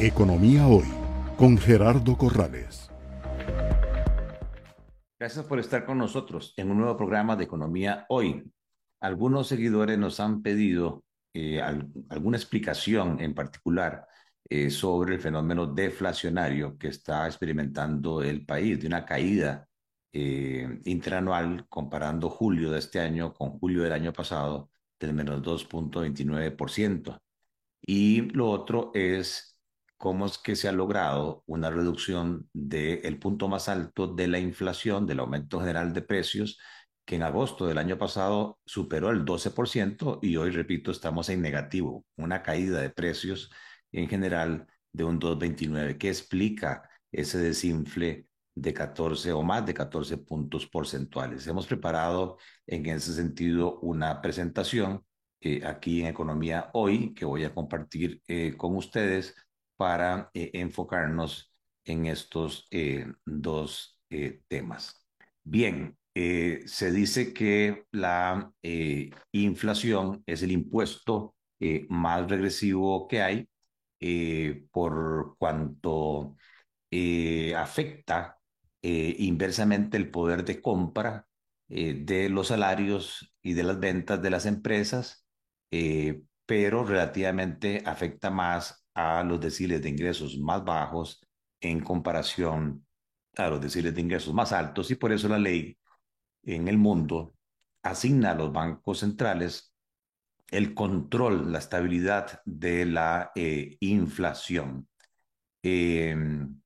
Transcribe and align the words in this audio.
Economía 0.00 0.66
Hoy 0.66 0.88
con 1.36 1.56
Gerardo 1.56 2.18
Corrales. 2.18 2.90
Gracias 5.16 5.44
por 5.46 5.60
estar 5.60 5.86
con 5.86 5.98
nosotros 5.98 6.52
en 6.56 6.72
un 6.72 6.78
nuevo 6.78 6.96
programa 6.96 7.36
de 7.36 7.44
Economía 7.44 8.04
Hoy. 8.08 8.42
Algunos 8.98 9.46
seguidores 9.46 9.96
nos 9.96 10.18
han 10.18 10.42
pedido 10.42 11.04
eh, 11.32 11.62
alguna 12.08 12.36
explicación 12.36 13.20
en 13.20 13.34
particular 13.34 14.04
eh, 14.50 14.68
sobre 14.68 15.14
el 15.14 15.20
fenómeno 15.20 15.68
deflacionario 15.68 16.76
que 16.76 16.88
está 16.88 17.26
experimentando 17.26 18.20
el 18.20 18.44
país, 18.44 18.80
de 18.80 18.88
una 18.88 19.04
caída 19.04 19.68
eh, 20.12 20.80
interanual 20.86 21.66
comparando 21.68 22.28
julio 22.30 22.72
de 22.72 22.80
este 22.80 22.98
año 22.98 23.32
con 23.32 23.60
julio 23.60 23.84
del 23.84 23.92
año 23.92 24.12
pasado 24.12 24.70
del 24.98 25.14
menos 25.14 25.40
2.29%. 25.40 27.16
Y 27.86 28.22
lo 28.32 28.50
otro 28.50 28.90
es 28.92 29.53
cómo 30.04 30.26
es 30.26 30.36
que 30.36 30.54
se 30.54 30.68
ha 30.68 30.72
logrado 30.72 31.42
una 31.46 31.70
reducción 31.70 32.46
del 32.52 33.18
punto 33.18 33.48
más 33.48 33.70
alto 33.70 34.06
de 34.06 34.28
la 34.28 34.38
inflación, 34.38 35.06
del 35.06 35.20
aumento 35.20 35.60
general 35.60 35.94
de 35.94 36.02
precios, 36.02 36.58
que 37.06 37.16
en 37.16 37.22
agosto 37.22 37.66
del 37.66 37.78
año 37.78 37.96
pasado 37.96 38.58
superó 38.66 39.08
el 39.08 39.24
12% 39.24 40.18
y 40.20 40.36
hoy, 40.36 40.50
repito, 40.50 40.90
estamos 40.90 41.30
en 41.30 41.40
negativo, 41.40 42.04
una 42.16 42.42
caída 42.42 42.82
de 42.82 42.90
precios 42.90 43.50
en 43.92 44.06
general 44.06 44.66
de 44.92 45.04
un 45.04 45.18
2,29. 45.18 45.96
¿Qué 45.96 46.08
explica 46.10 46.86
ese 47.10 47.38
desinfle 47.38 48.26
de 48.54 48.74
14 48.74 49.32
o 49.32 49.42
más 49.42 49.64
de 49.64 49.72
14 49.72 50.18
puntos 50.18 50.66
porcentuales? 50.66 51.46
Hemos 51.46 51.66
preparado 51.66 52.36
en 52.66 52.84
ese 52.84 53.14
sentido 53.14 53.80
una 53.80 54.20
presentación 54.20 55.02
eh, 55.40 55.62
aquí 55.64 56.02
en 56.02 56.08
Economía 56.08 56.68
Hoy 56.74 57.14
que 57.14 57.24
voy 57.24 57.44
a 57.44 57.54
compartir 57.54 58.22
eh, 58.28 58.54
con 58.54 58.76
ustedes 58.76 59.34
para 59.76 60.30
eh, 60.34 60.50
enfocarnos 60.54 61.52
en 61.84 62.06
estos 62.06 62.68
dos 63.24 64.00
temas. 64.48 65.06
Bien, 65.42 65.98
se 66.14 66.92
dice 66.92 67.34
que 67.34 67.84
la 67.90 68.52
inflación 69.32 70.22
es 70.24 70.42
el 70.42 70.52
impuesto 70.52 71.34
más 71.88 72.30
regresivo 72.30 73.08
que 73.08 73.22
hay 73.22 73.48
eh, 74.06 74.66
por 74.70 75.36
cuanto 75.38 76.36
eh, 76.90 77.54
afecta 77.56 78.38
eh, 78.82 79.16
inversamente 79.18 79.96
el 79.96 80.10
poder 80.10 80.44
de 80.44 80.60
compra 80.60 81.26
de 81.68 82.28
los 82.28 82.48
salarios 82.48 83.34
y 83.42 83.54
de 83.54 83.62
las 83.64 83.80
ventas 83.80 84.20
de 84.22 84.30
las 84.30 84.46
empresas, 84.46 85.26
pero 86.46 86.84
relativamente 86.84 87.82
afecta 87.86 88.30
más 88.30 88.83
a 88.94 89.22
los 89.24 89.40
deciles 89.40 89.82
de 89.82 89.88
ingresos 89.88 90.38
más 90.38 90.64
bajos 90.64 91.26
en 91.60 91.80
comparación 91.80 92.86
a 93.36 93.48
los 93.48 93.60
deciles 93.60 93.94
de 93.94 94.00
ingresos 94.00 94.32
más 94.32 94.52
altos 94.52 94.90
y 94.90 94.94
por 94.94 95.12
eso 95.12 95.28
la 95.28 95.38
ley 95.38 95.76
en 96.44 96.68
el 96.68 96.78
mundo 96.78 97.34
asigna 97.82 98.30
a 98.30 98.34
los 98.34 98.52
bancos 98.52 99.00
centrales 99.00 99.74
el 100.50 100.74
control, 100.74 101.50
la 101.50 101.58
estabilidad 101.58 102.40
de 102.44 102.86
la 102.86 103.32
eh, 103.34 103.76
inflación. 103.80 104.88
Em, 105.62 106.60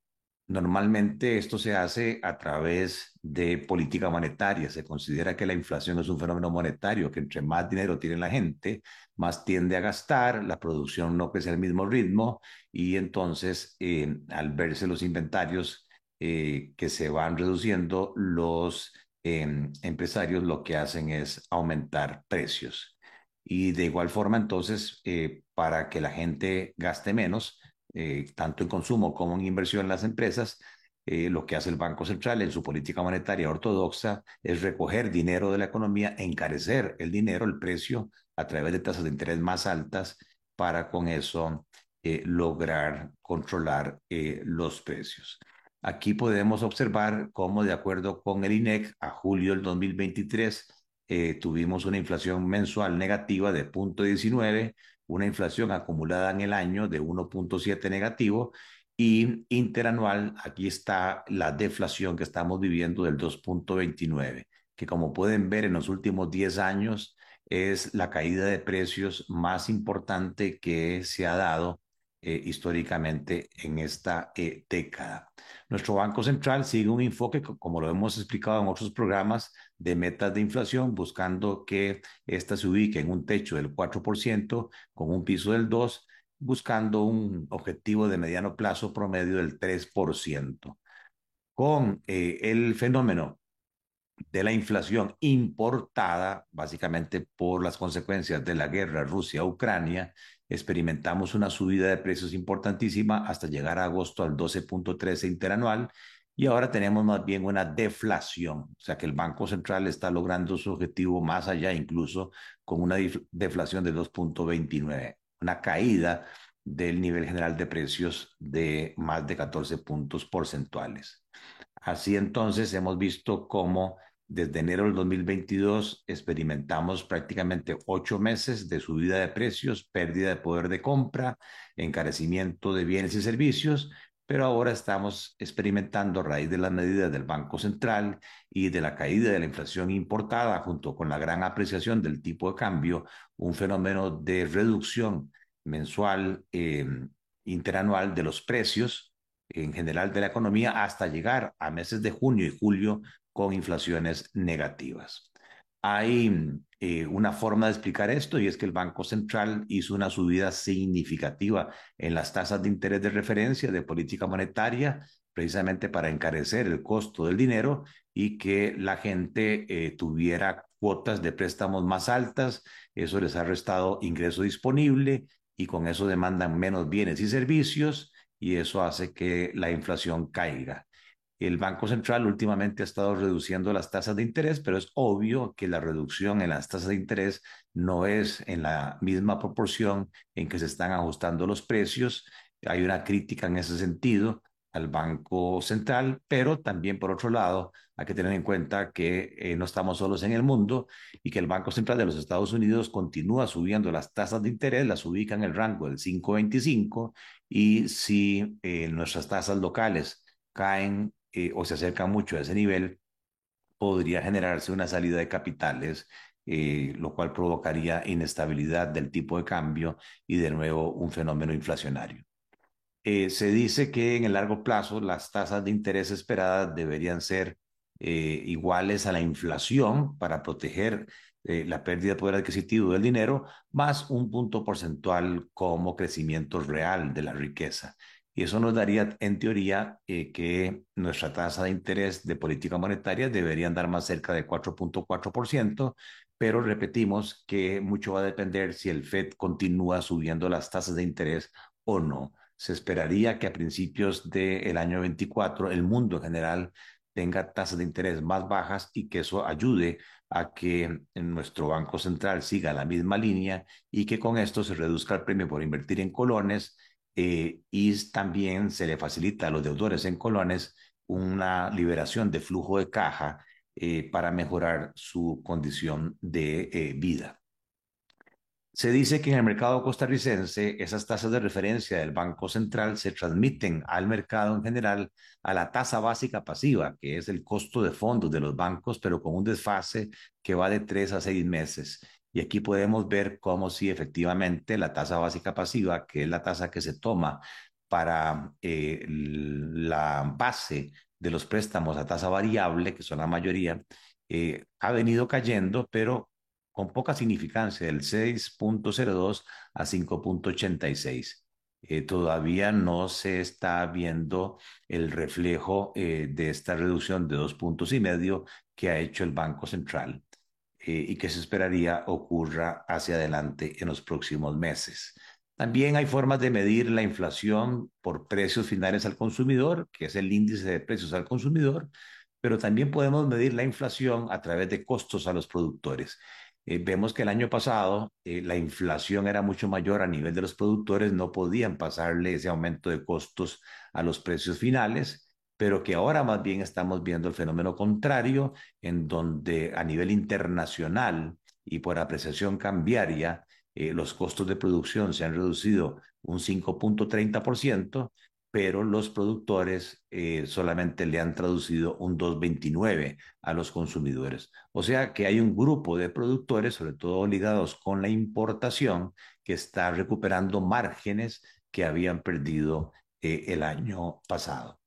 normalmente 0.48 1.38
esto 1.38 1.58
se 1.58 1.76
hace 1.76 2.20
a 2.22 2.38
través 2.38 3.12
de 3.22 3.58
política 3.58 4.10
monetaria. 4.10 4.70
Se 4.70 4.84
considera 4.84 5.36
que 5.36 5.46
la 5.46 5.52
inflación 5.54 5.98
es 5.98 6.08
un 6.08 6.18
fenómeno 6.18 6.50
monetario, 6.50 7.10
que 7.10 7.20
entre 7.20 7.42
más 7.42 7.68
dinero 7.70 7.98
tiene 7.98 8.16
la 8.16 8.30
gente, 8.30 8.82
más 9.16 9.44
tiende 9.44 9.76
a 9.76 9.80
gastar, 9.80 10.44
la 10.44 10.58
producción 10.58 11.16
no 11.16 11.30
crece 11.30 11.50
al 11.50 11.58
mismo 11.58 11.86
ritmo 11.86 12.40
y 12.72 12.96
entonces 12.96 13.76
em, 13.78 14.24
al 14.30 14.52
verse 14.52 14.86
los 14.86 15.02
inventarios 15.02 15.86
eh, 16.20 16.72
que 16.76 16.88
se 16.88 17.08
van 17.10 17.36
reduciendo, 17.36 18.12
los 18.16 18.92
em, 19.22 19.72
empresarios 19.82 20.42
lo 20.44 20.62
que 20.62 20.76
hacen 20.76 21.10
es 21.10 21.46
aumentar 21.50 22.24
precios. 22.28 22.96
Y 23.44 23.72
de 23.72 23.84
igual 23.84 24.10
forma, 24.10 24.36
entonces, 24.36 25.00
eh, 25.04 25.42
para 25.54 25.88
que 25.88 26.00
la 26.00 26.10
gente 26.10 26.74
gaste 26.76 27.14
menos, 27.14 27.58
eh, 28.00 28.32
tanto 28.34 28.62
en 28.62 28.68
consumo 28.68 29.12
como 29.14 29.34
en 29.34 29.44
inversión 29.46 29.82
en 29.82 29.88
las 29.88 30.04
empresas, 30.04 30.58
eh, 31.06 31.30
lo 31.30 31.46
que 31.46 31.56
hace 31.56 31.70
el 31.70 31.76
Banco 31.76 32.04
Central 32.04 32.42
en 32.42 32.52
su 32.52 32.62
política 32.62 33.02
monetaria 33.02 33.50
ortodoxa 33.50 34.22
es 34.42 34.62
recoger 34.62 35.10
dinero 35.10 35.50
de 35.50 35.58
la 35.58 35.64
economía, 35.66 36.14
encarecer 36.18 36.96
el 36.98 37.10
dinero, 37.10 37.44
el 37.46 37.58
precio, 37.58 38.10
a 38.36 38.46
través 38.46 38.72
de 38.72 38.80
tasas 38.80 39.04
de 39.04 39.10
interés 39.10 39.40
más 39.40 39.66
altas, 39.66 40.18
para 40.56 40.90
con 40.90 41.08
eso 41.08 41.66
lograr 42.02 43.10
controlar 43.20 44.00
los 44.08 44.80
precios. 44.80 45.38
Aquí 45.82 46.14
podemos 46.14 46.62
observar 46.62 47.30
cómo, 47.32 47.64
de 47.64 47.72
acuerdo 47.72 48.22
con 48.22 48.44
el 48.44 48.52
INEC, 48.52 48.94
a 49.00 49.10
julio 49.10 49.52
del 49.52 49.62
2023, 49.62 50.66
eh, 51.10 51.34
tuvimos 51.40 51.86
una 51.86 51.96
inflación 51.96 52.46
mensual 52.46 52.98
negativa 52.98 53.50
de 53.50 53.64
0.19, 53.70 54.74
una 55.08 55.26
inflación 55.26 55.72
acumulada 55.72 56.30
en 56.30 56.42
el 56.42 56.52
año 56.52 56.88
de 56.88 57.00
1.7 57.00 57.90
negativo 57.90 58.52
y 58.96 59.46
interanual, 59.48 60.34
aquí 60.44 60.66
está 60.66 61.24
la 61.28 61.52
deflación 61.52 62.16
que 62.16 62.24
estamos 62.24 62.60
viviendo 62.60 63.04
del 63.04 63.16
2.29, 63.16 64.46
que 64.76 64.86
como 64.86 65.12
pueden 65.12 65.50
ver 65.50 65.64
en 65.64 65.72
los 65.74 65.88
últimos 65.88 66.30
10 66.30 66.58
años 66.58 67.16
es 67.46 67.94
la 67.94 68.10
caída 68.10 68.44
de 68.46 68.58
precios 68.58 69.24
más 69.28 69.68
importante 69.68 70.58
que 70.60 71.04
se 71.04 71.26
ha 71.26 71.36
dado 71.36 71.80
eh, 72.20 72.42
históricamente 72.44 73.48
en 73.62 73.78
esta 73.78 74.32
eh, 74.34 74.66
década. 74.68 75.28
Nuestro 75.68 75.94
Banco 75.94 76.22
Central 76.22 76.64
sigue 76.64 76.88
un 76.88 77.00
enfoque, 77.00 77.40
como 77.40 77.80
lo 77.80 77.88
hemos 77.88 78.18
explicado 78.18 78.60
en 78.60 78.68
otros 78.68 78.90
programas, 78.90 79.52
de 79.78 79.96
metas 79.96 80.34
de 80.34 80.40
inflación, 80.40 80.94
buscando 80.94 81.64
que 81.64 82.02
ésta 82.26 82.56
se 82.56 82.66
ubique 82.68 83.00
en 83.00 83.10
un 83.10 83.24
techo 83.24 83.56
del 83.56 83.74
4% 83.74 84.70
con 84.92 85.10
un 85.10 85.24
piso 85.24 85.52
del 85.52 85.68
2%, 85.68 86.00
buscando 86.40 87.02
un 87.02 87.46
objetivo 87.50 88.08
de 88.08 88.18
mediano 88.18 88.56
plazo 88.56 88.92
promedio 88.92 89.38
del 89.38 89.58
3%. 89.58 90.78
Con 91.54 92.02
eh, 92.06 92.38
el 92.42 92.74
fenómeno 92.74 93.38
de 94.30 94.44
la 94.44 94.52
inflación 94.52 95.14
importada, 95.20 96.46
básicamente 96.50 97.26
por 97.36 97.62
las 97.62 97.76
consecuencias 97.76 98.44
de 98.44 98.54
la 98.54 98.68
guerra 98.68 99.04
Rusia-Ucrania, 99.04 100.14
experimentamos 100.48 101.34
una 101.34 101.50
subida 101.50 101.88
de 101.88 101.98
precios 101.98 102.32
importantísima 102.32 103.26
hasta 103.26 103.48
llegar 103.48 103.78
a 103.78 103.84
agosto 103.84 104.22
al 104.22 104.36
12.13 104.36 105.28
interanual 105.28 105.88
y 106.38 106.46
ahora 106.46 106.70
tenemos 106.70 107.04
más 107.04 107.24
bien 107.24 107.44
una 107.44 107.64
deflación, 107.64 108.58
o 108.60 108.76
sea 108.78 108.96
que 108.96 109.06
el 109.06 109.12
Banco 109.12 109.48
Central 109.48 109.88
está 109.88 110.08
logrando 110.08 110.56
su 110.56 110.72
objetivo 110.72 111.20
más 111.20 111.48
allá, 111.48 111.72
incluso 111.72 112.30
con 112.64 112.80
una 112.80 112.94
deflación 113.32 113.82
de 113.82 113.92
2.29, 113.92 115.16
una 115.40 115.60
caída 115.60 116.26
del 116.62 117.00
nivel 117.00 117.26
general 117.26 117.56
de 117.56 117.66
precios 117.66 118.36
de 118.38 118.94
más 118.98 119.26
de 119.26 119.36
14 119.36 119.78
puntos 119.78 120.26
porcentuales. 120.26 121.24
Así 121.74 122.14
entonces 122.14 122.72
hemos 122.72 122.98
visto 122.98 123.48
cómo 123.48 123.96
desde 124.28 124.60
enero 124.60 124.84
del 124.84 124.94
2022 124.94 126.04
experimentamos 126.06 127.02
prácticamente 127.02 127.78
ocho 127.86 128.20
meses 128.20 128.68
de 128.68 128.78
subida 128.78 129.18
de 129.18 129.28
precios, 129.28 129.88
pérdida 129.90 130.28
de 130.28 130.36
poder 130.36 130.68
de 130.68 130.82
compra, 130.82 131.36
encarecimiento 131.76 132.74
de 132.74 132.84
bienes 132.84 133.14
y 133.16 133.22
servicios, 133.22 133.90
pero 134.28 134.44
ahora 134.44 134.72
estamos 134.72 135.34
experimentando 135.38 136.20
a 136.20 136.22
raíz 136.22 136.50
de 136.50 136.58
las 136.58 136.70
medidas 136.70 137.10
del 137.10 137.22
Banco 137.22 137.58
Central 137.58 138.18
y 138.50 138.68
de 138.68 138.82
la 138.82 138.94
caída 138.94 139.32
de 139.32 139.38
la 139.38 139.46
inflación 139.46 139.90
importada 139.90 140.58
junto 140.58 140.94
con 140.94 141.08
la 141.08 141.16
gran 141.16 141.42
apreciación 141.42 142.02
del 142.02 142.20
tipo 142.20 142.50
de 142.50 142.54
cambio, 142.54 143.06
un 143.38 143.54
fenómeno 143.54 144.10
de 144.10 144.44
reducción 144.44 145.32
mensual 145.64 146.44
eh, 146.52 146.86
interanual 147.46 148.14
de 148.14 148.22
los 148.22 148.42
precios 148.42 149.14
en 149.48 149.72
general 149.72 150.12
de 150.12 150.20
la 150.20 150.26
economía 150.26 150.84
hasta 150.84 151.06
llegar 151.06 151.54
a 151.58 151.70
meses 151.70 152.02
de 152.02 152.10
junio 152.10 152.44
y 152.44 152.58
julio 152.58 153.00
con 153.32 153.54
inflaciones 153.54 154.28
negativas. 154.34 155.32
Hay 155.80 156.60
eh, 156.80 157.06
una 157.06 157.32
forma 157.32 157.66
de 157.66 157.72
explicar 157.72 158.10
esto 158.10 158.38
y 158.38 158.46
es 158.46 158.56
que 158.56 158.66
el 158.66 158.72
Banco 158.72 159.04
Central 159.04 159.64
hizo 159.68 159.94
una 159.94 160.10
subida 160.10 160.52
significativa 160.52 161.74
en 161.96 162.14
las 162.14 162.32
tasas 162.32 162.62
de 162.62 162.68
interés 162.68 163.02
de 163.02 163.10
referencia 163.10 163.72
de 163.72 163.82
política 163.82 164.26
monetaria 164.26 165.04
precisamente 165.32 165.88
para 165.88 166.08
encarecer 166.08 166.66
el 166.66 166.82
costo 166.82 167.26
del 167.26 167.36
dinero 167.36 167.84
y 168.12 168.38
que 168.38 168.74
la 168.76 168.96
gente 168.96 169.66
eh, 169.68 169.92
tuviera 169.96 170.66
cuotas 170.80 171.22
de 171.22 171.30
préstamos 171.30 171.84
más 171.84 172.08
altas. 172.08 172.64
Eso 172.94 173.20
les 173.20 173.36
ha 173.36 173.44
restado 173.44 174.00
ingreso 174.02 174.42
disponible 174.42 175.28
y 175.56 175.66
con 175.66 175.86
eso 175.86 176.08
demandan 176.08 176.58
menos 176.58 176.88
bienes 176.88 177.20
y 177.20 177.28
servicios 177.28 178.12
y 178.40 178.56
eso 178.56 178.82
hace 178.82 179.12
que 179.12 179.52
la 179.54 179.70
inflación 179.70 180.28
caiga. 180.30 180.87
El 181.38 181.56
Banco 181.56 181.86
Central 181.86 182.26
últimamente 182.26 182.82
ha 182.82 182.84
estado 182.84 183.14
reduciendo 183.14 183.72
las 183.72 183.90
tasas 183.90 184.16
de 184.16 184.22
interés, 184.22 184.60
pero 184.60 184.76
es 184.76 184.90
obvio 184.94 185.54
que 185.56 185.68
la 185.68 185.78
reducción 185.80 186.42
en 186.42 186.50
las 186.50 186.66
tasas 186.68 186.88
de 186.88 186.96
interés 186.96 187.42
no 187.74 188.06
es 188.06 188.42
en 188.48 188.62
la 188.62 188.98
misma 189.00 189.38
proporción 189.38 190.10
en 190.34 190.48
que 190.48 190.58
se 190.58 190.66
están 190.66 190.90
ajustando 190.92 191.46
los 191.46 191.62
precios. 191.62 192.26
Hay 192.66 192.82
una 192.82 193.04
crítica 193.04 193.46
en 193.46 193.56
ese 193.58 193.78
sentido 193.78 194.42
al 194.72 194.88
Banco 194.88 195.62
Central, 195.62 196.20
pero 196.28 196.58
también 196.60 196.98
por 196.98 197.10
otro 197.12 197.30
lado 197.30 197.72
hay 197.96 198.06
que 198.06 198.14
tener 198.14 198.32
en 198.32 198.42
cuenta 198.42 198.90
que 198.92 199.34
eh, 199.38 199.56
no 199.56 199.64
estamos 199.64 199.98
solos 199.98 200.22
en 200.24 200.32
el 200.32 200.42
mundo 200.42 200.88
y 201.22 201.30
que 201.30 201.38
el 201.38 201.46
Banco 201.46 201.70
Central 201.70 201.98
de 201.98 202.06
los 202.06 202.16
Estados 202.16 202.52
Unidos 202.52 202.90
continúa 202.90 203.46
subiendo 203.46 203.90
las 203.92 204.12
tasas 204.12 204.42
de 204.42 204.48
interés, 204.50 204.86
las 204.86 205.04
ubica 205.04 205.34
en 205.34 205.44
el 205.44 205.54
rango 205.54 205.88
del 205.88 205.98
5.25 205.98 207.12
y 207.48 207.88
si 207.88 208.58
eh, 208.62 208.88
nuestras 208.88 209.28
tasas 209.28 209.58
locales 209.58 210.24
caen 210.52 211.12
eh, 211.46 211.52
o 211.54 211.64
se 211.64 211.74
acercan 211.74 212.10
mucho 212.10 212.36
a 212.36 212.40
ese 212.40 212.54
nivel, 212.54 213.00
podría 213.78 214.22
generarse 214.22 214.72
una 214.72 214.86
salida 214.88 215.18
de 215.18 215.28
capitales 215.28 216.08
lo 216.46 217.14
cual 217.14 217.34
provocaría 217.34 218.02
inestabilidad 218.06 218.88
del 218.88 219.10
tipo 219.10 219.36
de 219.36 219.44
cambio 219.44 219.98
y 220.26 220.38
de 220.38 220.50
nuevo 220.50 220.92
un 220.94 221.10
fenómeno 221.10 221.52
inflacionario. 221.52 222.24
Eh, 223.04 223.30
se 223.30 223.50
dice 223.50 223.90
que 223.90 224.16
en 224.16 224.24
el 224.24 224.34
largo 224.34 224.62
plazo 224.62 225.00
las 225.00 225.30
tasas 225.30 225.64
de 225.64 225.70
interés 225.70 226.10
esperadas 226.10 226.74
deberían 226.74 227.20
ser 227.22 227.56
eh, 228.00 228.42
iguales 228.44 229.06
a 229.06 229.12
la 229.12 229.20
inflación 229.20 230.18
para 230.18 230.42
proteger 230.42 231.06
eh, 231.44 231.64
la 231.64 231.82
pérdida 231.84 232.12
de 232.14 232.18
poder 232.18 232.34
adquisitivo 232.34 232.92
del 232.92 233.02
dinero, 233.02 233.46
más 233.72 234.10
un 234.10 234.30
punto 234.30 234.64
porcentual 234.64 235.48
como 235.54 235.96
crecimiento 235.96 236.60
real 236.60 237.14
de 237.14 237.22
la 237.22 237.32
riqueza. 237.32 237.96
Y 238.38 238.44
eso 238.44 238.60
nos 238.60 238.72
daría, 238.72 239.16
en 239.18 239.40
teoría, 239.40 239.98
que 240.06 240.84
nuestra 240.94 241.32
tasa 241.32 241.64
de 241.64 241.70
interés 241.70 242.24
de 242.24 242.36
política 242.36 242.78
monetaria 242.78 243.28
debería 243.28 243.66
andar 243.66 243.88
más 243.88 244.06
cerca 244.06 244.32
de 244.32 244.46
4.4%, 244.46 245.96
pero 246.38 246.60
repetimos 246.62 247.42
que 247.48 247.80
mucho 247.80 248.12
va 248.12 248.20
a 248.20 248.22
depender 248.22 248.74
si 248.74 248.90
el 248.90 249.02
Fed 249.02 249.32
continúa 249.36 250.02
subiendo 250.02 250.48
las 250.48 250.70
tasas 250.70 250.94
de 250.94 251.02
interés 251.02 251.50
o 251.82 251.98
no. 251.98 252.32
Se 252.54 252.72
esperaría 252.72 253.40
que 253.40 253.48
a 253.48 253.52
principios 253.52 254.30
del 254.30 254.78
año 254.78 255.00
24 255.00 255.72
el 255.72 255.82
mundo 255.82 256.18
en 256.18 256.22
general 256.22 256.72
tenga 257.14 257.52
tasas 257.52 257.78
de 257.78 257.84
interés 257.84 258.22
más 258.22 258.46
bajas 258.46 258.90
y 258.92 259.08
que 259.08 259.18
eso 259.18 259.44
ayude 259.44 259.98
a 260.30 260.54
que 260.54 261.00
nuestro 261.16 261.66
Banco 261.66 261.98
Central 261.98 262.42
siga 262.42 262.72
la 262.72 262.84
misma 262.84 263.18
línea 263.18 263.66
y 263.90 264.06
que 264.06 264.20
con 264.20 264.38
esto 264.38 264.62
se 264.62 264.76
reduzca 264.76 265.16
el 265.16 265.24
premio 265.24 265.48
por 265.48 265.60
invertir 265.60 265.98
en 265.98 266.12
colones 266.12 266.76
eh, 267.20 267.62
y 267.72 268.10
también 268.12 268.70
se 268.70 268.86
le 268.86 268.96
facilita 268.96 269.48
a 269.48 269.50
los 269.50 269.64
deudores 269.64 270.04
en 270.04 270.16
colones 270.16 270.76
una 271.08 271.68
liberación 271.70 272.30
de 272.30 272.38
flujo 272.38 272.78
de 272.78 272.90
caja 272.90 273.44
eh, 273.74 274.08
para 274.08 274.30
mejorar 274.30 274.92
su 274.94 275.42
condición 275.44 276.16
de 276.20 276.70
eh, 276.72 276.94
vida. 276.96 277.40
Se 278.72 278.92
dice 278.92 279.20
que 279.20 279.32
en 279.32 279.38
el 279.38 279.42
mercado 279.42 279.82
costarricense 279.82 280.80
esas 280.80 281.06
tasas 281.06 281.32
de 281.32 281.40
referencia 281.40 281.98
del 281.98 282.12
Banco 282.12 282.48
Central 282.48 282.96
se 282.96 283.10
transmiten 283.10 283.82
al 283.88 284.06
mercado 284.06 284.54
en 284.54 284.62
general 284.62 285.10
a 285.42 285.52
la 285.54 285.72
tasa 285.72 285.98
básica 285.98 286.44
pasiva, 286.44 286.96
que 287.00 287.16
es 287.16 287.28
el 287.28 287.42
costo 287.42 287.82
de 287.82 287.90
fondos 287.90 288.30
de 288.30 288.38
los 288.38 288.54
bancos, 288.54 289.00
pero 289.00 289.20
con 289.20 289.34
un 289.34 289.42
desfase 289.42 290.10
que 290.40 290.54
va 290.54 290.70
de 290.70 290.78
tres 290.78 291.12
a 291.12 291.20
seis 291.20 291.44
meses. 291.44 291.98
Y 292.32 292.40
aquí 292.40 292.60
podemos 292.60 293.08
ver 293.08 293.40
cómo 293.40 293.70
si 293.70 293.90
efectivamente 293.90 294.78
la 294.78 294.92
tasa 294.92 295.18
básica 295.18 295.54
pasiva, 295.54 296.06
que 296.06 296.22
es 296.22 296.28
la 296.28 296.42
tasa 296.42 296.70
que 296.70 296.80
se 296.80 296.98
toma 296.98 297.40
para 297.88 298.52
eh, 298.62 299.04
la 299.08 300.34
base 300.36 300.92
de 301.18 301.30
los 301.30 301.46
préstamos 301.46 301.96
a 301.96 302.06
tasa 302.06 302.28
variable, 302.28 302.94
que 302.94 303.02
son 303.02 303.18
la 303.18 303.26
mayoría, 303.26 303.82
eh, 304.28 304.64
ha 304.80 304.92
venido 304.92 305.26
cayendo, 305.28 305.88
pero 305.90 306.30
con 306.72 306.92
poca 306.92 307.14
significancia, 307.14 307.86
del 307.86 308.02
6.02 308.02 309.44
a 309.74 309.84
5.86. 309.84 311.44
Eh, 311.82 312.02
todavía 312.02 312.72
no 312.72 313.08
se 313.08 313.40
está 313.40 313.86
viendo 313.86 314.58
el 314.88 315.10
reflejo 315.10 315.92
eh, 315.94 316.28
de 316.30 316.50
esta 316.50 316.76
reducción 316.76 317.28
de 317.28 317.36
dos 317.36 317.54
puntos 317.54 317.92
y 317.92 318.00
medio 318.00 318.44
que 318.74 318.90
ha 318.90 318.98
hecho 318.98 319.24
el 319.24 319.32
Banco 319.32 319.66
Central 319.66 320.22
eh, 320.88 321.04
y 321.06 321.16
que 321.16 321.28
se 321.28 321.40
esperaría 321.40 322.04
ocurra 322.06 322.86
hacia 322.88 323.16
adelante 323.16 323.76
en 323.78 323.88
los 323.88 324.00
próximos 324.00 324.56
meses. 324.56 325.14
También 325.54 325.96
hay 325.96 326.06
formas 326.06 326.40
de 326.40 326.50
medir 326.50 326.90
la 326.90 327.02
inflación 327.02 327.90
por 328.00 328.26
precios 328.26 328.66
finales 328.66 329.04
al 329.04 329.18
consumidor, 329.18 329.90
que 329.92 330.06
es 330.06 330.16
el 330.16 330.32
índice 330.32 330.70
de 330.70 330.80
precios 330.80 331.12
al 331.12 331.26
consumidor, 331.26 331.90
pero 332.40 332.56
también 332.56 332.90
podemos 332.90 333.28
medir 333.28 333.52
la 333.52 333.64
inflación 333.64 334.28
a 334.30 334.40
través 334.40 334.70
de 334.70 334.86
costos 334.86 335.26
a 335.26 335.34
los 335.34 335.46
productores. 335.46 336.18
Eh, 336.64 336.78
vemos 336.82 337.12
que 337.12 337.20
el 337.22 337.28
año 337.28 337.50
pasado 337.50 338.14
eh, 338.24 338.40
la 338.40 338.56
inflación 338.56 339.28
era 339.28 339.42
mucho 339.42 339.68
mayor 339.68 340.00
a 340.00 340.06
nivel 340.06 340.34
de 340.34 340.40
los 340.40 340.54
productores, 340.54 341.12
no 341.12 341.32
podían 341.32 341.76
pasarle 341.76 342.32
ese 342.32 342.48
aumento 342.48 342.88
de 342.88 343.04
costos 343.04 343.60
a 343.92 344.02
los 344.02 344.20
precios 344.20 344.58
finales, 344.58 345.27
pero 345.58 345.82
que 345.82 345.94
ahora 345.94 346.24
más 346.24 346.42
bien 346.42 346.62
estamos 346.62 347.02
viendo 347.02 347.28
el 347.28 347.34
fenómeno 347.34 347.76
contrario, 347.76 348.54
en 348.80 349.08
donde 349.08 349.72
a 349.76 349.84
nivel 349.84 350.10
internacional 350.10 351.36
y 351.64 351.80
por 351.80 351.98
apreciación 351.98 352.56
cambiaria, 352.58 353.44
eh, 353.74 353.92
los 353.92 354.14
costos 354.14 354.46
de 354.46 354.56
producción 354.56 355.12
se 355.12 355.24
han 355.24 355.34
reducido 355.34 356.00
un 356.22 356.40
5.30%, 356.40 358.12
pero 358.50 358.82
los 358.84 359.10
productores 359.10 360.04
eh, 360.10 360.46
solamente 360.46 361.06
le 361.06 361.20
han 361.20 361.34
traducido 361.34 361.96
un 361.98 362.16
2.29 362.16 363.18
a 363.42 363.52
los 363.52 363.70
consumidores. 363.72 364.50
O 364.72 364.82
sea 364.82 365.12
que 365.12 365.26
hay 365.26 365.40
un 365.40 365.56
grupo 365.56 365.98
de 365.98 366.08
productores, 366.08 366.74
sobre 366.74 366.94
todo 366.94 367.26
ligados 367.26 367.74
con 367.76 368.00
la 368.00 368.08
importación, 368.08 369.12
que 369.44 369.54
está 369.54 369.90
recuperando 369.90 370.60
márgenes 370.60 371.42
que 371.70 371.84
habían 371.84 372.22
perdido 372.22 372.92
eh, 373.20 373.46
el 373.48 373.62
año 373.62 374.20
pasado. 374.28 374.77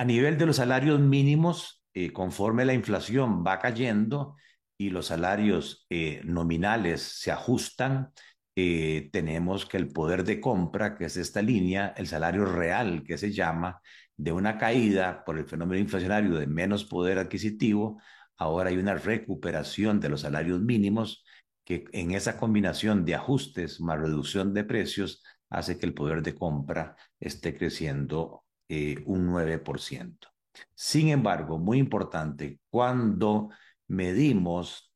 A 0.00 0.04
nivel 0.06 0.38
de 0.38 0.46
los 0.46 0.56
salarios 0.56 0.98
mínimos, 0.98 1.84
eh, 1.92 2.10
conforme 2.10 2.64
la 2.64 2.72
inflación 2.72 3.44
va 3.46 3.58
cayendo 3.58 4.34
y 4.78 4.88
los 4.88 5.08
salarios 5.08 5.86
nominales 6.24 7.02
se 7.02 7.30
ajustan, 7.30 8.10
eh, 8.56 9.10
tenemos 9.12 9.66
que 9.66 9.76
el 9.76 9.88
poder 9.88 10.24
de 10.24 10.40
compra, 10.40 10.96
que 10.96 11.04
es 11.04 11.18
esta 11.18 11.42
línea, 11.42 11.92
el 11.98 12.06
salario 12.06 12.46
real, 12.46 13.02
que 13.04 13.18
se 13.18 13.30
llama, 13.30 13.82
de 14.16 14.32
una 14.32 14.56
caída 14.56 15.22
por 15.22 15.36
el 15.36 15.44
fenómeno 15.44 15.78
inflacionario 15.78 16.36
de 16.36 16.46
menos 16.46 16.86
poder 16.86 17.18
adquisitivo, 17.18 18.00
ahora 18.38 18.70
hay 18.70 18.78
una 18.78 18.94
recuperación 18.94 20.00
de 20.00 20.08
los 20.08 20.22
salarios 20.22 20.62
mínimos 20.62 21.26
que 21.62 21.84
en 21.92 22.12
esa 22.12 22.38
combinación 22.38 23.04
de 23.04 23.16
ajustes 23.16 23.82
más 23.82 24.00
reducción 24.00 24.54
de 24.54 24.64
precios 24.64 25.22
hace 25.50 25.76
que 25.76 25.84
el 25.84 25.92
poder 25.92 26.22
de 26.22 26.34
compra 26.34 26.96
esté 27.20 27.54
creciendo 27.54 28.44
eh, 28.72 29.02
un 29.04 29.26
9%. 29.26 30.28
Sin 30.76 31.08
embargo, 31.08 31.58
muy 31.58 31.78
importante, 31.78 32.60
cuando 32.70 33.50
medimos 33.88 34.92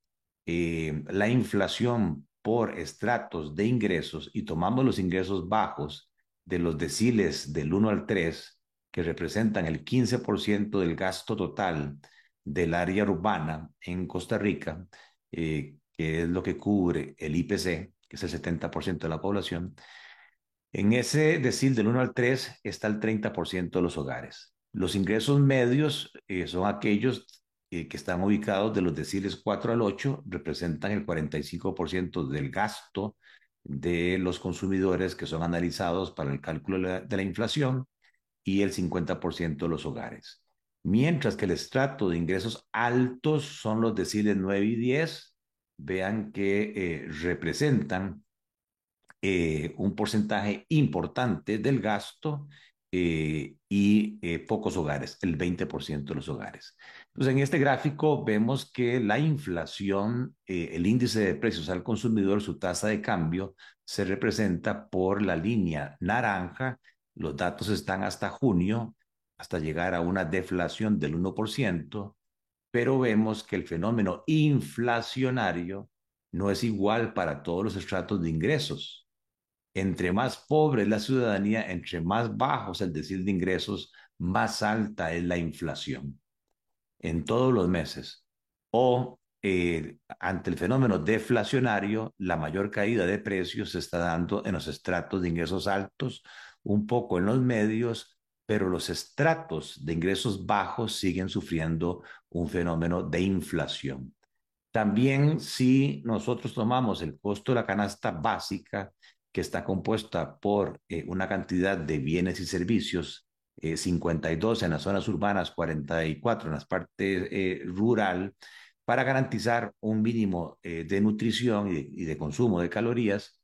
eh, 0.47 1.03
la 1.09 1.29
inflación 1.29 2.29
por 2.41 2.79
estratos 2.79 3.57
de 3.57 3.67
ingresos 3.67 4.31
y 4.33 4.45
tomamos 4.45 4.85
los 4.85 5.01
ingresos 5.01 5.49
bajos 5.49 6.09
de 6.45 6.61
los 6.61 6.79
deciles 6.79 7.53
del 7.53 7.75
1 7.75 7.89
al 7.89 8.07
3, 8.07 8.61
que 8.93 9.03
representan 9.03 9.67
el 9.67 9.85
15% 9.85 10.79
del 10.79 10.95
gasto 10.95 11.35
total 11.35 11.99
del 12.45 12.75
área 12.75 13.03
urbana 13.03 13.69
en 13.81 14.07
Costa 14.07 14.39
Rica, 14.39 14.87
eh, 15.33 15.79
que 15.97 16.23
es 16.23 16.29
lo 16.29 16.45
que 16.45 16.57
cubre 16.57 17.17
el 17.19 17.35
IPC, 17.35 17.93
que 18.09 18.17
es 18.17 18.23
el 18.23 18.31
70% 18.31 19.09
de 19.09 19.09
la 19.09 19.21
población, 19.21 19.75
en 20.75 20.93
ese 20.93 21.39
decil 21.39 21.77
del 21.77 21.87
1 21.87 22.01
al 22.01 22.15
3 22.15 22.61
está 22.65 22.89
el 22.89 22.99
30% 22.99 23.79
de 23.79 23.83
los 23.83 23.97
hogares. 23.97 24.55
Los 24.73 24.97
ingresos 24.97 25.41
medios 25.41 26.13
eh, 26.27 26.49
son 26.49 26.67
aquellos 26.67 27.45
eh, 27.71 27.87
que 27.87 27.97
están 27.97 28.21
ubicados 28.23 28.75
de 28.75 28.83
los 28.83 28.93
deciles 28.95 29.37
4 29.37 29.73
al 29.73 29.83
8 29.83 30.25
representan 30.27 30.91
el 30.91 31.07
45% 31.07 32.27
del 32.29 32.51
gasto 32.51 33.17
de 33.63 34.19
los 34.19 34.41
consumidores 34.41 35.15
que 35.15 35.27
son 35.27 35.45
analizados 35.45 36.11
para 36.11 36.33
el 36.33 36.41
cálculo 36.41 37.01
de 37.01 37.17
la, 37.17 37.23
inflación 37.23 37.87
y 38.43 38.63
el 38.63 38.73
50% 38.73 39.67
de 39.67 39.69
los 39.69 39.87
hogares. 39.87 40.43
Mientras 40.83 41.37
que 41.37 41.45
el 41.45 41.53
estrato 41.53 42.09
de 42.09 42.17
ingresos 42.17 42.67
altos 42.73 43.45
son 43.45 43.81
los 43.81 43.95
deciles 43.95 44.37
9 44.37 44.67
y 44.67 44.75
10, 44.75 45.37
vean 45.77 46.33
que 46.33 46.73
eh, 46.75 47.09
representan 47.23 48.24
eh, 49.27 49.75
un 49.79 49.95
porcentaje 49.95 50.67
importante 50.69 51.57
del 51.59 51.81
gasto 51.81 52.47
y 52.97 54.39
pocos 54.47 54.77
hogares, 54.77 55.19
el 55.23 55.37
20% 55.37 56.05
de 56.05 56.15
los 56.15 56.29
hogares. 56.29 56.77
Pues 57.15 57.29
en 57.29 57.39
este 57.39 57.61
gráfico 57.61 58.25
vemos 58.25 58.71
que 58.73 58.99
la 58.99 59.21
inflación, 59.21 60.35
eh, 60.49 60.71
el 60.73 60.85
índice 60.85 61.21
de 61.21 61.35
precios 61.37 61.69
al 61.69 61.85
consumidor, 61.85 62.43
su 62.43 62.59
tasa 62.59 62.89
de 62.89 63.01
cambio, 63.01 63.55
se 63.85 64.05
representa 64.05 64.89
por 64.89 65.23
la 65.23 65.37
línea 65.37 65.97
naranja. 66.01 66.81
Los 67.15 67.37
datos 67.37 67.69
están 67.69 68.03
hasta 68.03 68.31
junio, 68.31 68.97
hasta 69.39 69.61
llegar 69.61 69.95
a 69.95 70.01
una 70.01 70.25
deflación 70.25 70.99
del 70.99 71.15
1%, 71.15 72.17
pero 72.73 72.99
vemos 72.99 73.45
que 73.45 73.55
el 73.55 73.65
fenómeno 73.65 74.25
inflacionario 74.27 75.89
no 76.33 76.51
es 76.51 76.65
igual 76.65 77.15
para 77.15 77.45
todos 77.45 77.63
los 77.63 77.77
estratos 77.77 78.21
de 78.21 78.31
ingresos. 78.31 79.04
Entre 79.75 80.13
más 80.13 80.37
pobre 80.49 80.83
es 80.83 80.89
la 80.89 81.01
ciudadanía, 81.01 81.71
entre 81.71 82.01
más 82.01 82.37
bajos 82.37 82.81
el 82.81 82.93
decir 82.93 83.25
de 83.25 83.31
ingresos, 83.33 83.93
más 84.19 84.63
alta 84.63 85.13
es 85.13 85.25
la 85.25 85.37
inflación 85.37 86.21
en 87.01 87.25
todos 87.25 87.53
los 87.53 87.69
meses. 87.69 88.25
O 88.71 89.19
eh, 89.43 89.99
ante 90.21 90.51
el 90.51 90.57
fenómeno 90.57 90.99
deflacionario, 90.99 92.15
la 92.19 92.37
mayor 92.37 92.71
caída 92.71 93.05
de 93.05 93.19
precios 93.19 93.73
se 93.73 93.79
está 93.79 93.99
dando 93.99 94.43
en 94.47 94.53
los 94.55 94.67
estratos 94.69 95.21
de 95.21 95.29
ingresos 95.29 95.67
altos, 95.67 96.23
un 96.63 96.87
poco 96.87 97.19
en 97.19 97.27
los 97.27 97.41
medios, 97.41 98.19
pero 98.47 98.69
los 98.69 98.89
estratos 98.91 99.85
de 99.85 99.93
ingresos 99.93 100.47
bajos 100.47 100.97
siguen 100.97 101.29
sufriendo 101.29 102.03
un 102.31 102.49
fenómeno 102.49 103.03
de 103.03 103.21
inflación. 103.21 104.15
También 104.71 105.39
si 105.41 106.03
nosotros 106.05 106.53
tomamos 106.55 107.03
el 107.03 107.19
costo 107.21 107.53
de 107.53 107.57
la 107.57 107.67
canasta 107.67 108.11
básica, 108.11 108.93
que 109.35 109.41
está 109.43 109.65
compuesta 109.65 110.39
por 110.39 110.81
eh, 110.89 111.05
una 111.09 111.29
cantidad 111.29 111.77
de 111.77 111.99
bienes 111.99 112.41
y 112.41 112.47
servicios, 112.47 113.27
eh, 113.57 113.77
52 113.77 114.63
en 114.63 114.71
las 114.71 114.83
zonas 114.83 115.09
urbanas, 115.09 115.51
44 115.51 116.49
en 116.49 116.55
las 116.55 116.67
partes 116.67 117.29
eh, 117.33 117.63
rural, 117.67 118.35
para 118.85 119.03
garantizar 119.05 119.73
un 119.81 120.03
mínimo 120.03 120.59
eh, 120.63 120.85
de 120.85 121.01
nutrición 121.01 121.69
y 121.69 121.75
de, 121.75 121.81
y 121.81 122.05
de, 122.05 122.17
consumo 122.19 122.61
de 122.61 122.71
calorías, 122.71 123.41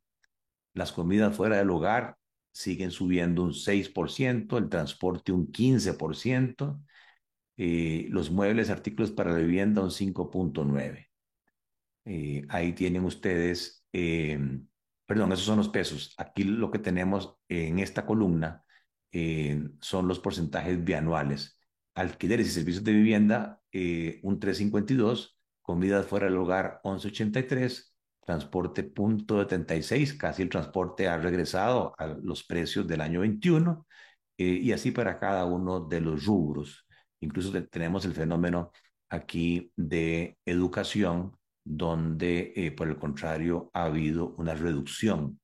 Las 0.73 0.91
comidas 0.91 1.33
fuera 1.37 1.55
del 1.55 1.69
hogar 1.69 2.17
siguen 2.51 2.91
subiendo 2.91 3.43
un 3.43 3.53
6%, 3.53 4.57
el 4.57 4.69
transporte 4.69 5.31
un 5.31 5.51
15%, 5.51 6.81
eh, 7.57 8.07
los 8.09 8.31
muebles, 8.31 8.69
artículos 8.69 9.11
para 9.11 9.31
la 9.31 9.39
vivienda 9.39 9.81
un 9.83 9.91
5.9%. 9.91 11.07
Eh, 12.05 12.43
ahí 12.49 12.73
tienen 12.73 13.05
ustedes, 13.05 13.85
eh, 13.93 14.39
perdón, 15.05 15.31
esos 15.31 15.45
son 15.45 15.57
los 15.57 15.69
pesos. 15.69 16.13
Aquí 16.17 16.43
lo 16.43 16.71
que 16.71 16.79
tenemos 16.79 17.37
en 17.47 17.79
esta 17.79 18.05
columna 18.05 18.65
son 19.81 20.07
los 20.07 20.19
porcentajes 20.19 20.83
bianuales. 20.83 21.59
Alquileres 21.95 22.47
y 22.47 22.51
servicios 22.51 22.83
de 22.85 22.93
vivienda, 22.93 23.61
un 24.23 24.39
3.52, 24.39 25.37
comidas 25.61 26.07
fuera 26.07 26.27
del 26.27 26.37
hogar 26.37 26.79
11.83, 26.83 27.90
transporte 28.31 28.83
punto 28.83 29.39
76, 29.41 30.13
casi 30.13 30.41
el 30.43 30.49
transporte 30.49 31.07
ha 31.07 31.17
regresado 31.17 31.93
a 31.97 32.07
los 32.07 32.43
precios 32.43 32.87
del 32.87 33.01
año 33.01 33.21
21 33.21 33.85
eh, 34.37 34.45
y 34.45 34.71
así 34.71 34.91
para 34.91 35.19
cada 35.19 35.45
uno 35.45 35.81
de 35.81 36.01
los 36.01 36.25
rubros. 36.25 36.87
Incluso 37.19 37.51
tenemos 37.65 38.05
el 38.05 38.13
fenómeno 38.13 38.71
aquí 39.09 39.71
de 39.75 40.37
educación, 40.45 41.37
donde 41.63 42.53
eh, 42.55 42.71
por 42.71 42.87
el 42.87 42.97
contrario 42.97 43.69
ha 43.73 43.85
habido 43.85 44.33
una 44.37 44.55
reducción 44.55 45.39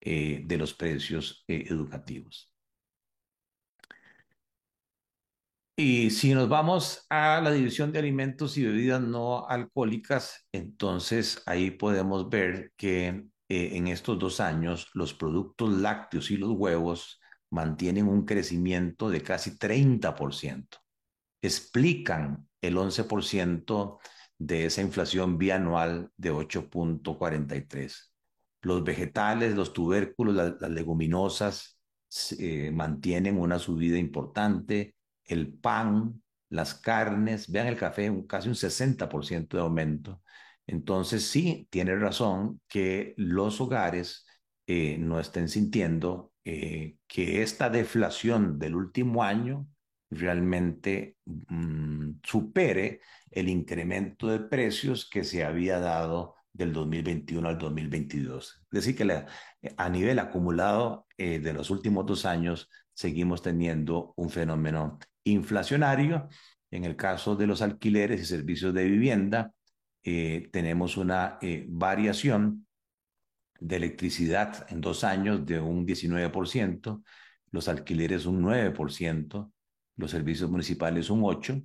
eh, 0.00 0.42
de 0.44 0.58
los 0.58 0.74
precios 0.74 1.44
educativos. 1.46 2.51
Y 5.84 6.10
si 6.10 6.32
nos 6.32 6.48
vamos 6.48 7.06
a 7.10 7.40
la 7.40 7.50
división 7.50 7.90
de 7.90 7.98
alimentos 7.98 8.56
y 8.56 8.64
bebidas 8.64 9.00
no 9.00 9.48
alcohólicas, 9.48 10.46
entonces 10.52 11.42
ahí 11.44 11.72
podemos 11.72 12.30
ver 12.30 12.70
que 12.76 13.08
eh, 13.08 13.24
en 13.48 13.88
estos 13.88 14.16
dos 14.16 14.38
años 14.38 14.90
los 14.94 15.12
productos 15.12 15.72
lácteos 15.72 16.30
y 16.30 16.36
los 16.36 16.52
huevos 16.52 17.20
mantienen 17.50 18.06
un 18.06 18.24
crecimiento 18.24 19.10
de 19.10 19.22
casi 19.22 19.58
30%. 19.58 20.68
Explican 21.42 22.48
el 22.60 22.76
11% 22.76 23.98
de 24.38 24.66
esa 24.66 24.82
inflación 24.82 25.36
bianual 25.36 26.12
de 26.16 26.32
8.43. 26.32 28.12
Los 28.60 28.84
vegetales, 28.84 29.56
los 29.56 29.72
tubérculos, 29.72 30.36
las 30.36 30.70
leguminosas 30.70 31.76
eh, 32.38 32.70
mantienen 32.70 33.36
una 33.36 33.58
subida 33.58 33.98
importante 33.98 34.94
el 35.32 35.52
pan, 35.54 36.22
las 36.48 36.74
carnes, 36.74 37.50
vean 37.50 37.66
el 37.66 37.76
café, 37.76 38.10
un, 38.10 38.26
casi 38.26 38.48
un 38.48 38.54
60% 38.54 39.56
de 39.56 39.62
aumento. 39.62 40.22
Entonces 40.66 41.26
sí, 41.26 41.66
tiene 41.70 41.96
razón 41.96 42.60
que 42.68 43.14
los 43.16 43.60
hogares 43.60 44.26
eh, 44.66 44.96
no 44.98 45.18
estén 45.20 45.48
sintiendo 45.48 46.32
eh, 46.44 46.96
que 47.06 47.42
esta 47.42 47.70
deflación 47.70 48.58
del 48.58 48.74
último 48.74 49.22
año 49.22 49.66
realmente 50.10 51.16
mm, 51.24 52.20
supere 52.22 53.00
el 53.30 53.48
incremento 53.48 54.28
de 54.28 54.40
precios 54.40 55.08
que 55.08 55.24
se 55.24 55.44
había 55.44 55.78
dado 55.80 56.36
del 56.52 56.72
2021 56.72 57.48
al 57.48 57.58
2022. 57.58 58.62
Es 58.64 58.70
decir, 58.70 58.96
que 58.96 59.24
a 59.76 59.88
nivel 59.88 60.18
acumulado 60.18 61.06
eh, 61.16 61.38
de 61.38 61.52
los 61.52 61.70
últimos 61.70 62.06
dos 62.06 62.26
años 62.26 62.68
seguimos 62.94 63.42
teniendo 63.42 64.14
un 64.16 64.30
fenómeno 64.30 64.98
inflacionario. 65.24 66.28
En 66.70 66.84
el 66.84 66.96
caso 66.96 67.36
de 67.36 67.46
los 67.46 67.62
alquileres 67.62 68.20
y 68.20 68.24
servicios 68.24 68.72
de 68.74 68.84
vivienda, 68.84 69.52
eh, 70.02 70.48
tenemos 70.52 70.96
una 70.96 71.38
eh, 71.40 71.66
variación 71.68 72.66
de 73.60 73.76
electricidad 73.76 74.66
en 74.70 74.80
dos 74.80 75.04
años 75.04 75.46
de 75.46 75.60
un 75.60 75.86
19%, 75.86 77.02
los 77.52 77.68
alquileres 77.68 78.26
un 78.26 78.42
9%, 78.42 79.52
los 79.96 80.10
servicios 80.10 80.50
municipales 80.50 81.10
un 81.10 81.22
8%, 81.22 81.64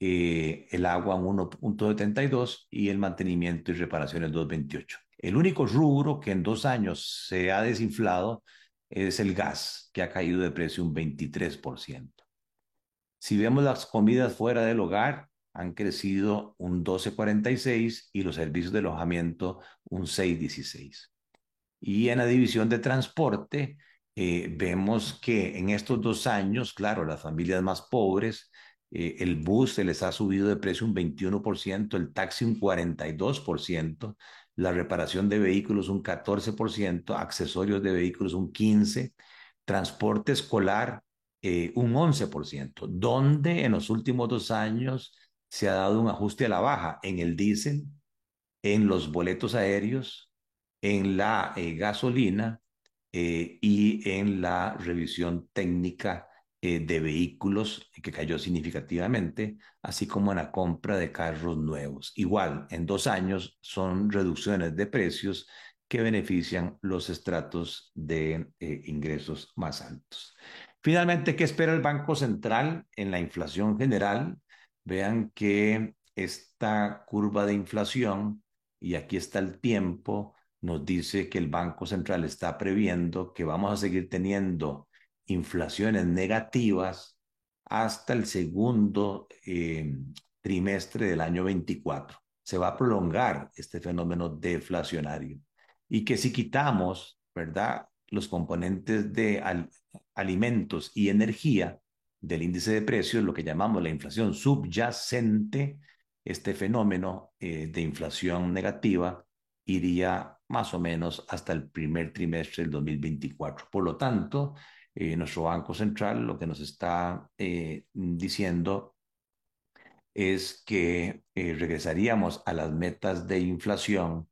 eh, 0.00 0.66
el 0.70 0.86
agua 0.86 1.14
un 1.16 1.38
1.72% 1.38 2.66
y 2.70 2.88
el 2.88 2.98
mantenimiento 2.98 3.70
y 3.70 3.74
reparaciones 3.74 4.32
2.28%. 4.32 4.86
El 5.18 5.36
único 5.36 5.66
rubro 5.66 6.20
que 6.20 6.30
en 6.30 6.42
dos 6.42 6.64
años 6.64 7.26
se 7.28 7.50
ha 7.52 7.62
desinflado 7.62 8.44
es 8.90 9.20
el 9.20 9.34
gas, 9.34 9.90
que 9.92 10.02
ha 10.02 10.10
caído 10.10 10.40
de 10.40 10.50
precio 10.50 10.84
un 10.84 10.94
23%. 10.94 12.24
Si 13.18 13.36
vemos 13.36 13.64
las 13.64 13.86
comidas 13.86 14.34
fuera 14.34 14.64
del 14.64 14.80
hogar, 14.80 15.28
han 15.52 15.74
crecido 15.74 16.54
un 16.58 16.84
12,46 16.84 18.10
y 18.12 18.22
los 18.22 18.36
servicios 18.36 18.72
de 18.72 18.78
alojamiento 18.78 19.60
un 19.84 20.02
6,16. 20.02 21.10
Y 21.80 22.08
en 22.10 22.18
la 22.18 22.26
división 22.26 22.68
de 22.68 22.78
transporte, 22.78 23.76
eh, 24.14 24.52
vemos 24.56 25.18
que 25.20 25.58
en 25.58 25.70
estos 25.70 26.00
dos 26.00 26.26
años, 26.26 26.72
claro, 26.74 27.04
las 27.04 27.22
familias 27.22 27.62
más 27.62 27.82
pobres, 27.82 28.50
eh, 28.90 29.16
el 29.20 29.36
bus 29.36 29.74
se 29.74 29.84
les 29.84 30.02
ha 30.02 30.12
subido 30.12 30.48
de 30.48 30.56
precio 30.56 30.86
un 30.86 30.94
21%, 30.94 31.96
el 31.96 32.12
taxi 32.12 32.44
un 32.44 32.58
42%, 32.58 34.16
la 34.58 34.72
reparación 34.72 35.28
de 35.28 35.38
vehículos 35.38 35.88
un 35.88 36.02
14%, 36.02 37.16
accesorios 37.16 37.80
de 37.82 37.92
vehículos 37.92 38.34
un 38.34 38.52
15%, 38.52 39.14
transporte 39.64 40.32
escolar 40.32 41.02
eh, 41.42 41.72
un 41.76 41.94
11%, 41.94 42.88
donde 42.88 43.64
en 43.64 43.72
los 43.72 43.88
últimos 43.90 44.28
dos 44.28 44.50
años 44.50 45.14
se 45.48 45.68
ha 45.68 45.74
dado 45.74 46.00
un 46.00 46.08
ajuste 46.08 46.46
a 46.46 46.48
la 46.48 46.60
baja 46.60 46.98
en 47.02 47.20
el 47.20 47.36
diésel, 47.36 47.84
en 48.62 48.88
los 48.88 49.12
boletos 49.12 49.54
aéreos, 49.54 50.32
en 50.82 51.16
la 51.16 51.52
eh, 51.56 51.74
gasolina 51.76 52.60
eh, 53.12 53.58
y 53.60 54.10
en 54.10 54.40
la 54.40 54.74
revisión 54.74 55.48
técnica 55.52 56.27
de 56.60 57.00
vehículos 57.00 57.88
que 58.02 58.10
cayó 58.10 58.38
significativamente, 58.38 59.58
así 59.82 60.06
como 60.06 60.32
en 60.32 60.38
la 60.38 60.50
compra 60.50 60.96
de 60.96 61.12
carros 61.12 61.56
nuevos. 61.56 62.12
Igual, 62.16 62.66
en 62.70 62.84
dos 62.84 63.06
años 63.06 63.58
son 63.60 64.10
reducciones 64.10 64.74
de 64.74 64.86
precios 64.86 65.48
que 65.86 66.02
benefician 66.02 66.76
los 66.82 67.10
estratos 67.10 67.92
de 67.94 68.48
ingresos 68.58 69.52
más 69.56 69.82
altos. 69.82 70.36
Finalmente, 70.82 71.36
¿qué 71.36 71.44
espera 71.44 71.72
el 71.72 71.80
Banco 71.80 72.14
Central 72.14 72.86
en 72.96 73.10
la 73.10 73.20
inflación 73.20 73.78
general? 73.78 74.36
Vean 74.84 75.30
que 75.34 75.94
esta 76.14 77.04
curva 77.06 77.46
de 77.46 77.54
inflación, 77.54 78.42
y 78.80 78.96
aquí 78.96 79.16
está 79.16 79.38
el 79.38 79.60
tiempo, 79.60 80.34
nos 80.60 80.84
dice 80.84 81.28
que 81.28 81.38
el 81.38 81.48
Banco 81.48 81.86
Central 81.86 82.24
está 82.24 82.58
previendo 82.58 83.32
que 83.32 83.44
vamos 83.44 83.72
a 83.72 83.76
seguir 83.76 84.08
teniendo 84.08 84.87
inflaciones 85.28 86.06
negativas 86.06 87.18
hasta 87.64 88.12
el 88.12 88.26
segundo 88.26 89.28
eh, 89.46 89.94
trimestre 90.40 91.06
del 91.06 91.20
año 91.20 91.44
24. 91.44 92.18
Se 92.42 92.58
va 92.58 92.68
a 92.68 92.76
prolongar 92.76 93.50
este 93.54 93.80
fenómeno 93.80 94.28
deflacionario. 94.30 95.38
Y 95.88 96.04
que 96.04 96.16
si 96.16 96.32
quitamos, 96.32 97.20
¿verdad? 97.34 97.86
Los 98.08 98.28
componentes 98.28 99.12
de 99.12 99.42
alimentos 100.14 100.90
y 100.94 101.10
energía 101.10 101.78
del 102.20 102.42
índice 102.42 102.72
de 102.72 102.82
precios, 102.82 103.22
lo 103.22 103.34
que 103.34 103.44
llamamos 103.44 103.82
la 103.82 103.90
inflación 103.90 104.34
subyacente, 104.34 105.78
este 106.24 106.54
fenómeno 106.54 107.32
eh, 107.38 107.68
de 107.68 107.80
inflación 107.80 108.52
negativa 108.52 109.24
iría 109.64 110.38
más 110.48 110.72
o 110.74 110.80
menos 110.80 111.24
hasta 111.28 111.52
el 111.52 111.70
primer 111.70 112.12
trimestre 112.12 112.64
del 112.64 112.72
2024. 112.72 113.68
Por 113.70 113.84
lo 113.84 113.96
tanto, 113.96 114.54
eh, 114.98 115.16
nuestro 115.16 115.44
Banco 115.44 115.74
Central 115.74 116.26
lo 116.26 116.38
que 116.38 116.46
nos 116.46 116.60
está 116.60 117.30
eh, 117.38 117.84
diciendo 117.92 118.96
es 120.14 120.62
que 120.66 121.22
regresaríamos 121.34 122.42
a 122.44 122.52
las 122.52 122.72
metas 122.72 123.28
de 123.28 123.38
inflación 123.38 124.28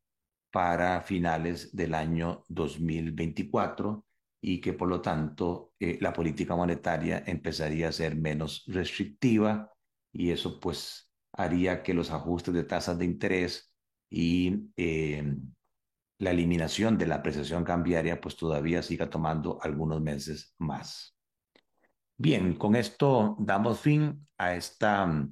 para 0.50 1.02
finales 1.02 1.76
del 1.76 1.94
año 1.94 2.44
2024 2.48 4.06
y 4.40 4.60
que 4.60 4.72
por 4.72 4.88
lo 4.88 5.00
tanto 5.00 5.72
eh, 5.80 5.98
la 6.00 6.12
política 6.12 6.54
monetaria 6.56 7.22
empezaría 7.26 7.88
a 7.88 7.92
ser 7.92 8.16
menos 8.16 8.64
restrictiva 8.66 9.72
y 10.12 10.30
eso 10.30 10.60
pues 10.60 11.10
haría 11.32 11.82
que 11.82 11.94
los 11.94 12.10
ajustes 12.10 12.54
de 12.54 12.64
tasas 12.64 12.96
de 12.98 13.04
interés 13.04 13.72
y 14.08 14.70
eh, 14.76 15.34
la 16.18 16.30
eliminación 16.30 16.96
de 16.98 17.06
la 17.06 17.16
apreciación 17.16 17.64
cambiaria 17.64 18.20
pues 18.20 18.36
todavía 18.36 18.82
siga 18.82 19.10
tomando 19.10 19.58
algunos 19.62 20.00
meses 20.00 20.54
más. 20.58 21.16
Bien, 22.18 22.54
con 22.54 22.76
esto 22.76 23.36
damos 23.38 23.80
fin 23.80 24.26
a 24.38 24.54
esta 24.54 25.28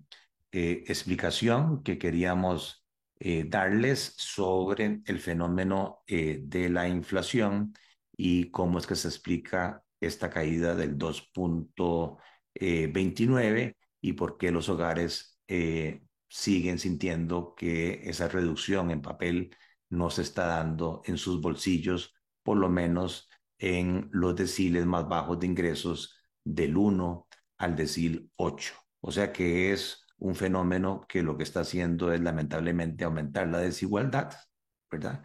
eh, 0.52 0.84
explicación 0.86 1.82
que 1.82 1.96
queríamos 1.98 2.86
eh, 3.18 3.44
darles 3.48 4.14
sobre 4.18 5.00
el 5.06 5.18
fenómeno 5.18 6.02
eh, 6.06 6.40
de 6.42 6.68
la 6.68 6.86
inflación 6.88 7.72
y 8.16 8.50
cómo 8.50 8.78
es 8.78 8.86
que 8.86 8.96
se 8.96 9.08
explica 9.08 9.82
esta 9.98 10.28
caída 10.28 10.74
del 10.74 10.98
2.29 10.98 13.76
y 14.02 14.12
por 14.12 14.36
qué 14.36 14.50
los 14.50 14.68
hogares 14.68 15.40
siguen 16.28 16.78
sintiendo 16.78 17.54
que 17.54 18.02
esa 18.08 18.28
reducción 18.28 18.90
en 18.90 19.00
papel 19.00 19.56
no 19.94 20.10
se 20.10 20.22
está 20.22 20.46
dando 20.46 21.02
en 21.06 21.16
sus 21.18 21.40
bolsillos, 21.40 22.14
por 22.42 22.56
lo 22.56 22.68
menos 22.68 23.28
en 23.58 24.08
los 24.12 24.36
deciles 24.36 24.86
más 24.86 25.08
bajos 25.08 25.40
de 25.40 25.46
ingresos 25.46 26.16
del 26.44 26.76
1 26.76 27.28
al 27.58 27.76
decil 27.76 28.30
8. 28.36 28.74
O 29.00 29.12
sea 29.12 29.32
que 29.32 29.72
es 29.72 30.04
un 30.18 30.34
fenómeno 30.34 31.04
que 31.08 31.22
lo 31.22 31.36
que 31.36 31.44
está 31.44 31.60
haciendo 31.60 32.12
es 32.12 32.20
lamentablemente 32.20 33.04
aumentar 33.04 33.48
la 33.48 33.58
desigualdad, 33.58 34.34
¿verdad? 34.90 35.22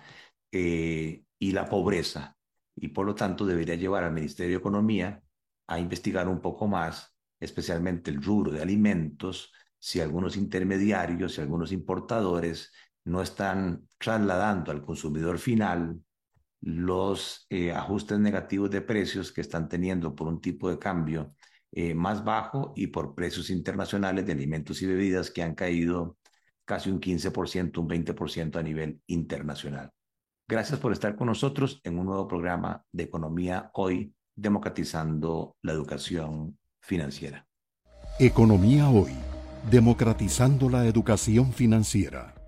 Eh, 0.52 1.24
y 1.40 1.52
la 1.52 1.70
pobreza. 1.70 2.38
Y 2.76 2.90
por 2.90 3.06
lo 3.06 3.16
tanto 3.16 3.46
debería 3.46 3.76
llevar 3.76 4.04
al 4.04 4.14
Ministerio 4.14 4.58
de 4.58 4.60
Economía 4.60 5.22
a 5.68 5.80
investigar 5.80 6.28
un 6.28 6.42
poco 6.42 6.68
más, 6.68 7.14
especialmente 7.40 8.12
el 8.12 8.22
rubro 8.24 8.52
de 8.52 8.62
alimentos, 8.62 9.52
si 9.78 10.02
algunos 10.02 10.36
intermediarios, 10.36 11.36
si 11.36 11.42
algunos 11.42 11.72
importadores 11.72 12.72
no 13.06 13.22
están 13.22 13.88
trasladando 13.98 14.72
al 14.72 14.82
consumidor 14.82 15.40
final 15.40 16.00
los 16.62 17.46
eh, 17.50 17.72
ajustes 17.72 18.20
negativos 18.20 18.70
de 18.70 18.82
precios 18.82 19.32
que 19.32 19.42
están 19.42 19.70
teniendo 19.70 20.14
por 20.14 20.28
un 20.28 20.42
tipo 20.42 20.70
de 20.70 20.78
cambio 20.78 21.34
eh, 21.72 21.94
más 21.94 22.24
bajo 22.24 22.74
y 22.76 22.88
por 22.88 23.16
precios 23.16 23.50
internacionales 23.50 24.26
de 24.26 24.34
alimentos 24.34 24.82
y 24.82 24.88
bebidas 24.88 25.32
que 25.32 25.44
han 25.44 25.56
caído 25.56 26.18
casi 26.66 26.90
un 26.90 27.00
15%, 27.00 27.78
un 27.80 27.90
20% 27.90 28.58
a 28.58 28.64
nivel 28.64 29.02
internacional. 29.08 29.92
Gracias 30.48 30.80
por 30.80 30.92
estar 30.92 31.16
con 31.16 31.28
nosotros 31.28 31.80
en 31.84 31.98
un 31.98 32.08
nuevo 32.08 32.28
programa 32.28 32.84
de 32.92 33.04
Economía 33.04 33.70
Hoy, 33.74 34.14
democratizando 34.36 35.56
la 35.62 35.74
educación 35.74 36.58
financiera. 36.82 37.48
Economía 38.20 38.90
Hoy, 38.90 39.14
democratizando 39.70 40.70
la 40.70 40.86
educación 40.86 41.54
financiera 41.54 42.39